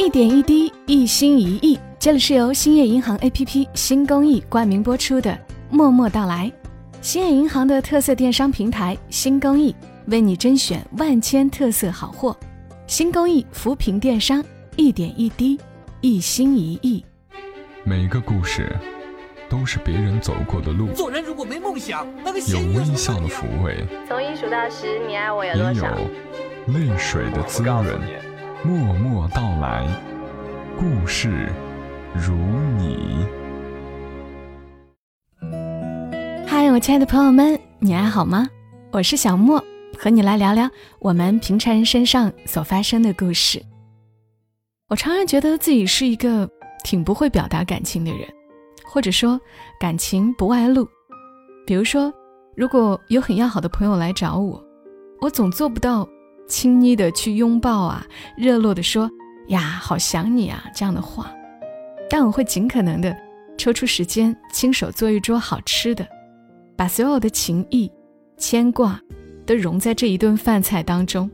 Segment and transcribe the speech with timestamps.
[0.00, 1.78] 一点一滴，一心一意。
[1.98, 5.30] 这里是由兴业银行 APP 新公益冠名播出的
[5.68, 6.50] 《默默到来》，
[7.02, 9.76] 兴业银行的特色电商平台新公益
[10.06, 12.34] 为你甄选万千特色好货。
[12.86, 14.42] 新公益扶贫电商，
[14.74, 15.60] 一点一滴，
[16.00, 17.04] 一心一意。
[17.84, 18.74] 每个故事
[19.50, 25.90] 都是别人走过的路，做人如果没梦想，那个有微笑的抚慰，从一数到十，你爱我有也多少？
[25.90, 28.00] 有泪水的滋润。
[28.62, 29.88] 默默到来，
[30.78, 31.50] 故事
[32.14, 32.34] 如
[32.76, 33.24] 你。
[36.46, 38.46] 嗨，我亲爱的朋友们，你还好吗？
[38.90, 39.64] 我是小莫，
[39.98, 40.68] 和你来聊聊
[40.98, 43.64] 我们平常人身上所发生的故事。
[44.88, 46.46] 我常常觉得自己是一个
[46.84, 48.28] 挺不会表达感情的人，
[48.84, 49.40] 或者说
[49.80, 50.86] 感情不外露。
[51.66, 52.12] 比如说，
[52.54, 54.62] 如果有很要好的朋友来找我，
[55.22, 56.06] 我总做不到
[56.50, 58.04] 亲昵的去拥抱啊，
[58.36, 59.08] 热络的说
[59.48, 61.32] “呀，好想你啊”这样的话，
[62.10, 63.16] 但我会尽可能的
[63.56, 66.06] 抽出时间，亲手做一桌好吃的，
[66.76, 67.90] 把所有的情谊、
[68.36, 69.00] 牵挂
[69.46, 71.30] 都融在这一顿饭菜当中。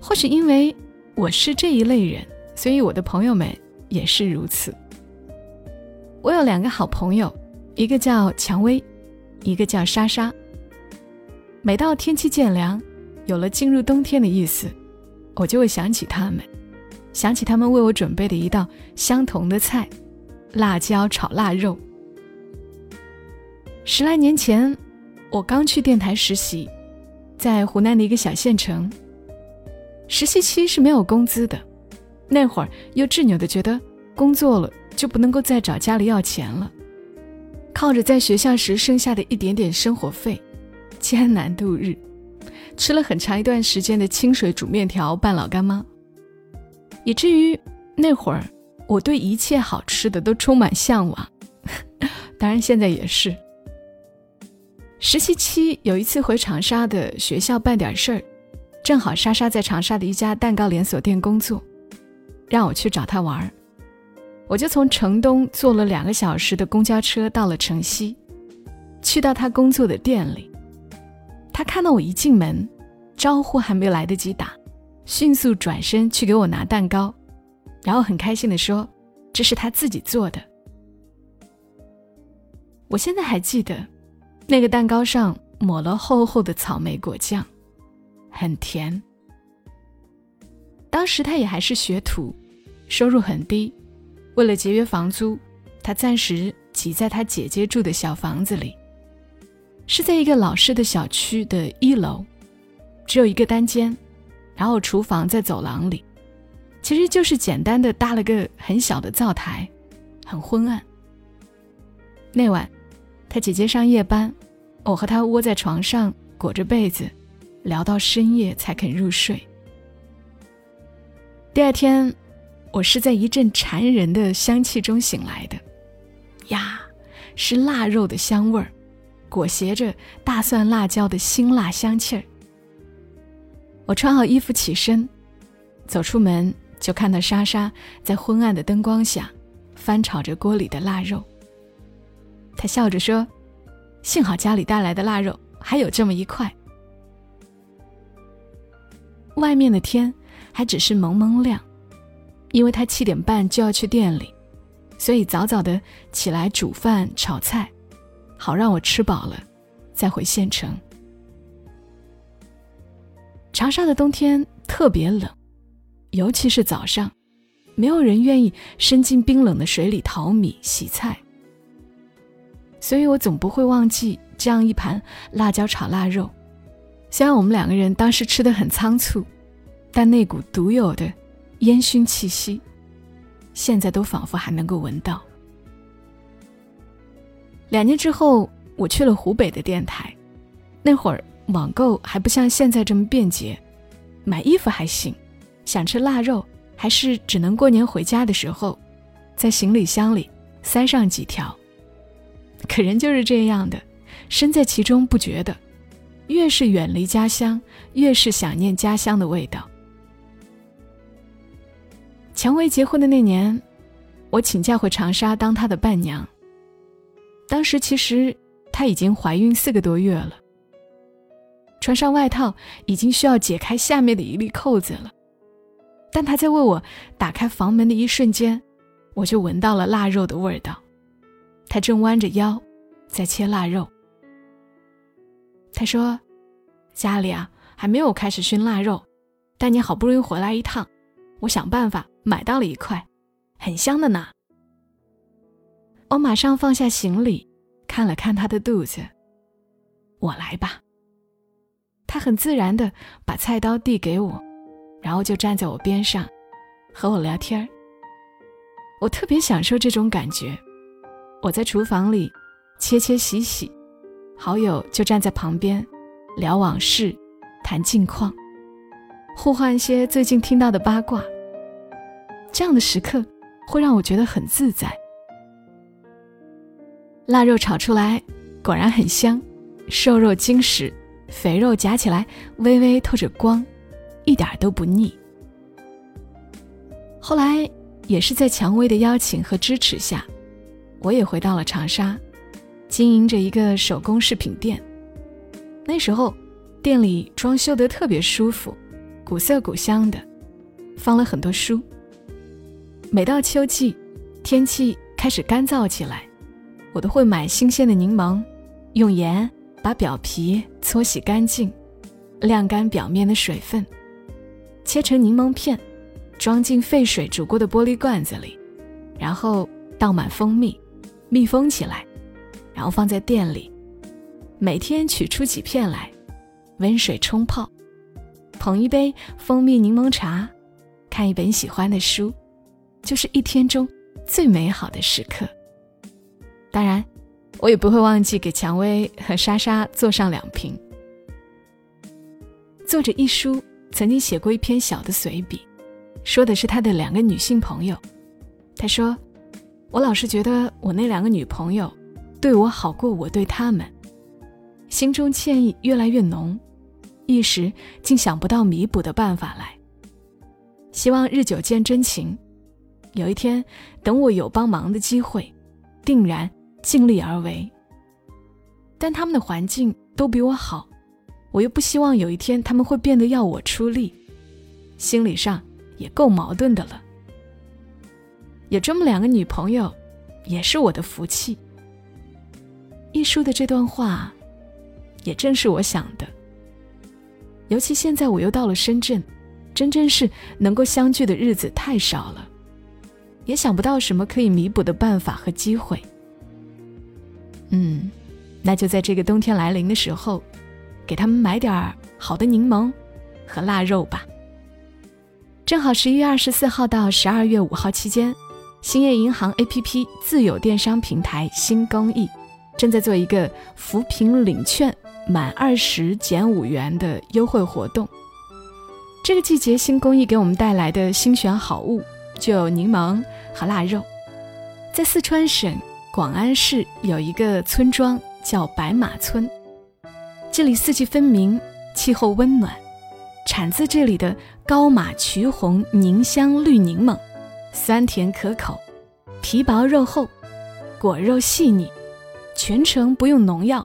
[0.00, 0.74] 或许因为
[1.16, 3.48] 我是这一类人，所以我的朋友们
[3.88, 4.72] 也是如此。
[6.22, 7.34] 我有两个好朋友，
[7.74, 8.82] 一个叫蔷薇，
[9.42, 10.32] 一个叫莎莎。
[11.62, 12.80] 每到天气渐凉，
[13.26, 14.68] 有了进入冬天的意思，
[15.34, 16.40] 我就会想起他们，
[17.12, 19.88] 想起他们为我准备的一道相同的菜——
[20.54, 21.76] 辣椒炒腊肉。
[23.84, 24.76] 十来年前，
[25.30, 26.68] 我刚去电台实习，
[27.36, 28.90] 在湖南的一个小县城。
[30.08, 31.60] 实习期是没有工资的，
[32.28, 33.80] 那会儿又执拗的觉得
[34.14, 36.70] 工作了就不能够再找家里要钱了，
[37.74, 40.40] 靠着在学校时剩下的一点点生活费，
[41.00, 41.96] 艰难度日，
[42.76, 45.84] 吃了很长一段时间的清水煮面条拌老干妈，
[47.04, 47.58] 以至于
[47.94, 48.44] 那会儿
[48.86, 51.28] 我对一切好吃的都充满向往，
[52.38, 53.34] 当然现在也是。
[54.98, 58.22] 实习期有一次回长沙的学校办点事儿。
[58.82, 61.62] 正好莎莎在长沙的一家蛋糕连锁店工作，
[62.48, 63.50] 让我去找她玩儿。
[64.46, 68.16] 我就从城东坐了两个小时的公交车到了城西，
[69.02, 70.48] 去到她工作的店里。
[71.56, 72.68] 他看到我一进门，
[73.16, 74.52] 招呼还没来得及打，
[75.06, 77.14] 迅速转身去给我拿蛋糕，
[77.82, 78.86] 然后很开心地说
[79.32, 80.38] ：“这是他自己做的。”
[82.88, 83.74] 我现在还记得，
[84.46, 87.42] 那个蛋糕上抹了厚厚的草莓果酱。
[88.30, 89.02] 很甜。
[90.90, 92.36] 当时他也还是学徒，
[92.86, 93.72] 收入很低，
[94.34, 95.38] 为了节约房租，
[95.82, 98.76] 他暂时挤在他姐姐住的小房子里，
[99.86, 102.24] 是在一个老式的小区的一楼，
[103.06, 103.96] 只有一个单间，
[104.54, 106.04] 然后厨房在走廊里，
[106.82, 109.68] 其实就是简单的搭了个很小的灶台，
[110.24, 110.82] 很昏暗。
[112.32, 112.68] 那晚，
[113.28, 114.32] 他姐姐上夜班，
[114.82, 117.08] 我和他窝在床上裹着被子。
[117.66, 119.44] 聊到深夜才肯入睡。
[121.52, 122.14] 第二天，
[122.72, 125.58] 我是在一阵馋人的香气中醒来的，
[126.46, 126.80] 呀，
[127.34, 128.70] 是腊肉的香味儿，
[129.36, 132.22] 裹挟着大蒜辣椒的辛辣香气儿。
[133.84, 135.06] 我穿好衣服起身，
[135.86, 137.70] 走出门就看到莎莎
[138.02, 139.30] 在昏暗的灯光下
[139.74, 141.22] 翻炒着锅里的腊肉。
[142.56, 143.26] 她笑着说
[144.02, 146.50] ：“幸好家里带来的腊肉还有这么一块。”
[149.36, 150.10] 外面的天
[150.50, 151.60] 还只是蒙蒙亮，
[152.52, 154.32] 因为他七点半就要去店里，
[154.96, 155.78] 所以早早的
[156.10, 157.70] 起来煮饭炒菜，
[158.36, 159.42] 好让我吃饱了
[159.92, 160.76] 再回县城。
[163.52, 165.28] 长沙的冬天特别冷，
[166.10, 167.10] 尤其是早上，
[167.74, 171.18] 没有人愿意伸进冰冷的水里淘米洗菜，
[172.80, 175.00] 所以我总不会忘记这样一盘
[175.32, 176.28] 辣椒炒腊肉。
[177.08, 179.24] 虽然我们两个人当时吃的很仓促，
[179.90, 181.10] 但那股独有的
[181.60, 182.60] 烟熏气息，
[183.54, 185.22] 现在都仿佛还能够闻到。
[187.68, 190.14] 两年之后，我去了湖北的电台，
[190.82, 193.58] 那会儿网购还不像现在这么便捷，
[194.24, 195.14] 买衣服还行，
[195.64, 196.44] 想吃腊肉
[196.76, 198.78] 还是只能过年回家的时候，
[199.34, 200.30] 在行李箱里
[200.62, 201.54] 塞上几条。
[202.68, 203.80] 可人就是这样的，
[204.28, 205.56] 身在其中不觉得。
[206.28, 207.60] 越是远离家乡，
[207.92, 209.68] 越是想念家乡的味道。
[212.34, 213.62] 蔷薇结婚的那年，
[214.30, 216.26] 我请假回长沙当她的伴娘。
[217.48, 218.36] 当时其实
[218.72, 220.34] 她已经怀孕四个多月了，
[221.80, 222.54] 穿上外套
[222.86, 225.10] 已经需要解开下面的一粒扣子了，
[226.10, 226.82] 但她在为我
[227.16, 228.60] 打开房门的一瞬间，
[229.14, 230.76] 我就闻到了腊肉的味道。
[231.68, 232.62] 他正弯着腰
[233.08, 233.88] 在切腊肉。
[235.72, 236.18] 他说
[236.94, 239.04] ：“家里啊还没有开始熏腊肉，
[239.58, 240.86] 但你好不容易回来一趟，
[241.40, 243.04] 我想办法买到了一块，
[243.58, 244.28] 很香的呢。”
[246.08, 247.48] 我马上放下行李，
[247.88, 249.00] 看了看他的肚子。
[250.20, 250.80] 我来吧。
[252.06, 252.90] 他很自然的
[253.24, 254.40] 把菜刀递给我，
[255.02, 256.24] 然后就站在我边上，
[256.94, 257.68] 和我聊天儿
[259.00, 260.56] 我特别享受这种感觉。
[261.42, 262.30] 我在厨房里
[262.78, 263.70] 切切洗洗，
[264.38, 265.84] 好友就站在旁边
[266.36, 267.14] 聊往事、
[267.64, 268.32] 谈近况，
[269.36, 271.22] 互换一些最近听到的八卦。
[272.52, 273.22] 这样的时刻
[273.66, 274.88] 会让我觉得很自在。
[277.26, 278.22] 腊肉炒出来
[278.62, 279.40] 果然很香，
[279.88, 280.92] 瘦肉精实，
[281.28, 282.24] 肥肉夹起来
[282.58, 283.64] 微微透着光，
[284.24, 285.12] 一点都不腻。
[287.20, 287.68] 后来
[288.06, 290.24] 也是在蔷薇的邀请和支持下，
[291.00, 292.16] 我也回到了长沙，
[292.88, 294.80] 经营着一个手工饰品店。
[295.84, 296.32] 那时候
[296.82, 298.76] 店里装修得特别舒服，
[299.24, 300.20] 古色古香的，
[300.96, 301.80] 放了很多书。
[303.10, 303.96] 每到秋季，
[304.44, 306.25] 天气开始干燥起来。
[306.92, 308.42] 我都会买新鲜的柠檬，
[308.94, 309.48] 用盐
[309.82, 311.72] 把表皮搓洗干净，
[312.40, 313.84] 晾干表面的水分，
[314.84, 315.78] 切成柠檬片，
[316.38, 318.58] 装进沸水煮过的玻璃罐子里，
[319.18, 319.68] 然后
[319.98, 320.78] 倒满蜂蜜，
[321.28, 322.04] 密封起来，
[322.72, 323.70] 然后放在店里，
[324.58, 326.10] 每天取出几片来，
[326.78, 327.70] 温水冲泡，
[328.58, 330.48] 捧一杯蜂蜜柠檬茶，
[331.10, 332.32] 看一本喜欢的书，
[333.02, 333.86] 就是一天中
[334.26, 335.46] 最美好的时刻。
[336.76, 337.02] 当然，
[337.58, 340.78] 我也不会忘记给蔷薇和莎莎做上两瓶。
[342.86, 343.62] 作者一书
[343.92, 345.58] 曾经写过一篇小的随笔，
[346.22, 347.96] 说的是他的两个女性朋友。
[348.76, 349.16] 他说
[349.90, 351.90] ：“我老是觉得我那两个女朋友
[352.42, 353.90] 对我好过我对他们，
[354.90, 356.60] 心中歉意越来越浓，
[357.24, 359.74] 一时竟想不到弥补的办法来。
[360.92, 362.36] 希望日久见真情，
[363.14, 363.64] 有一天
[364.02, 365.50] 等我有帮忙的机会，
[366.04, 366.46] 定然。”
[366.86, 367.68] 尽力而为，
[368.96, 370.86] 但他们的环境都比我好，
[371.50, 374.14] 我又不希望有一天他们会变得要我出力，
[374.96, 375.60] 心理上
[375.96, 377.02] 也够矛盾的了。
[378.68, 379.92] 有这么两个女朋友，
[380.44, 381.58] 也是我的福气。
[383.10, 384.32] 一书的这段话，
[385.24, 386.24] 也正是我想的。
[387.66, 389.20] 尤其现在我又到了深圳，
[389.74, 392.48] 真正是能够相聚的日子太少了，
[393.44, 396.00] 也想不到什么可以弥补的办法和机会。
[397.70, 398.10] 嗯，
[398.62, 400.42] 那就在这个冬天来临的时候，
[401.06, 402.92] 给他们买点儿好的柠檬
[403.46, 404.24] 和腊肉吧。
[405.64, 408.34] 正好十一月二十四号到十二月五号期间，
[408.82, 412.28] 兴业银行 APP 自有电商平台新公益
[412.78, 414.96] 正在做一个扶贫领券
[415.28, 418.08] 满二十减五元的优惠活动。
[419.24, 422.00] 这个季节，新公益给我们带来的新选好物
[422.38, 423.20] 就有柠檬
[423.52, 424.00] 和腊肉，
[424.94, 425.76] 在四川省。
[426.16, 429.46] 广安市有一个村庄叫白马村，
[430.50, 431.60] 这里四季分明，
[431.94, 432.72] 气候温暖，
[433.46, 434.34] 产自这里的
[434.66, 437.14] 高马曲红宁香绿柠檬，
[437.70, 438.80] 酸甜可口，
[439.42, 440.26] 皮薄肉厚，
[440.98, 441.86] 果肉细腻，
[442.56, 443.84] 全程不用农药，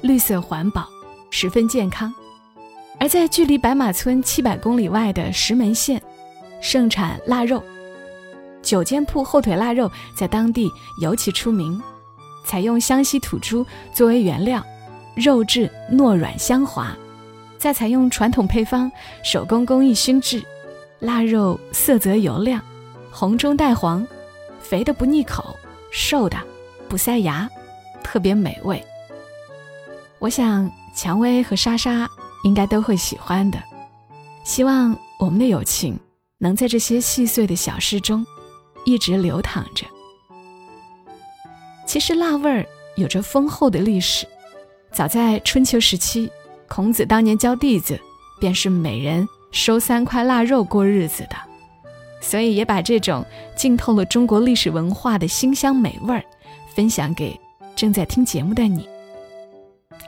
[0.00, 0.88] 绿色环保，
[1.28, 2.10] 十分健康。
[2.98, 6.00] 而在距离白马村七百公里外的石门县，
[6.58, 7.62] 盛产腊肉。
[8.66, 10.68] 九间铺后腿腊肉在当地
[11.00, 11.80] 尤其出名，
[12.44, 14.60] 采用湘西土猪作为原料，
[15.14, 16.92] 肉质糯软香滑，
[17.58, 18.90] 再采用传统配方
[19.22, 20.44] 手工工艺熏制，
[20.98, 22.60] 腊肉色泽油亮，
[23.12, 24.04] 红中带黄，
[24.58, 25.56] 肥的不腻口，
[25.92, 26.36] 瘦的
[26.88, 27.48] 不塞牙，
[28.02, 28.84] 特别美味。
[30.18, 32.10] 我想蔷薇和莎莎
[32.42, 33.62] 应该都会喜欢的，
[34.42, 35.96] 希望我们的友情
[36.38, 38.26] 能在这些细碎的小事中。
[38.86, 39.84] 一直流淌着。
[41.84, 42.64] 其实辣味儿
[42.96, 44.26] 有着丰厚的历史，
[44.90, 46.30] 早在春秋时期，
[46.68, 48.00] 孔子当年教弟子，
[48.40, 51.36] 便是每人收三块腊肉过日子的，
[52.20, 53.24] 所以也把这种
[53.54, 56.24] 浸透了中国历史文化的馨香美味儿，
[56.74, 57.38] 分享给
[57.74, 58.88] 正在听节目的你。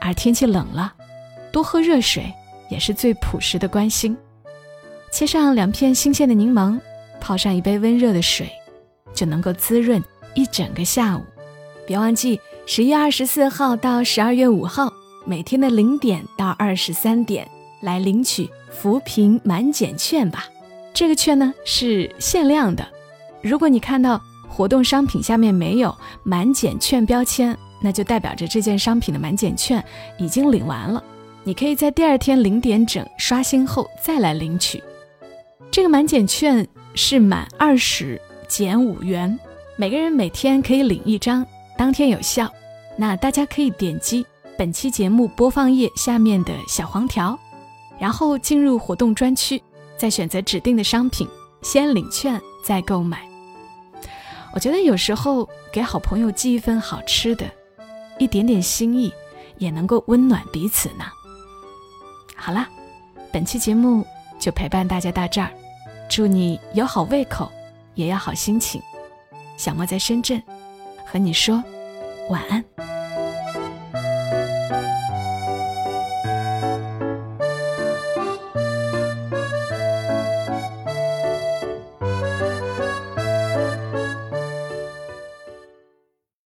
[0.00, 0.94] 而天气冷了，
[1.52, 2.32] 多喝热水
[2.70, 4.16] 也是最朴实的关心。
[5.10, 6.78] 切上两片新鲜的柠檬，
[7.20, 8.50] 泡上一杯温热的水。
[9.18, 10.00] 就能够滋润
[10.34, 11.24] 一整个下午，
[11.84, 14.92] 别忘记十一月二十四号到十二月五号，
[15.26, 17.48] 每天的零点到二十三点
[17.80, 20.44] 来领取扶贫满减券吧。
[20.94, 22.86] 这个券呢是限量的，
[23.42, 29.84] 如果你看到活动商品下面没有满减券标签，那就代表着这件商品的满减券
[30.16, 31.02] 已经领完了。
[31.42, 34.80] 你可以在第二天零点整刷新后再来领取。
[35.72, 39.38] 这个满减券是满二十减五元，
[39.76, 42.50] 每个人每天可以领一张，当天有效。
[42.96, 44.26] 那大家可以点击
[44.56, 47.38] 本期节目播放页下面的小黄条，
[47.98, 49.62] 然后进入活动专区，
[49.96, 51.28] 再选择指定的商品，
[51.62, 53.20] 先领券再购买。
[54.54, 57.46] 我觉得有时候给好朋友寄一份好吃的，
[58.18, 59.12] 一点点心意，
[59.58, 61.04] 也能够温暖彼此呢。
[62.34, 62.68] 好啦，
[63.30, 64.04] 本期节目
[64.40, 65.50] 就陪伴大家到这儿，
[66.08, 67.52] 祝你有好胃口，
[67.98, 68.80] 也要好心情。
[69.56, 70.40] 小莫在深圳，
[71.04, 71.62] 和你说
[72.30, 72.64] 晚安。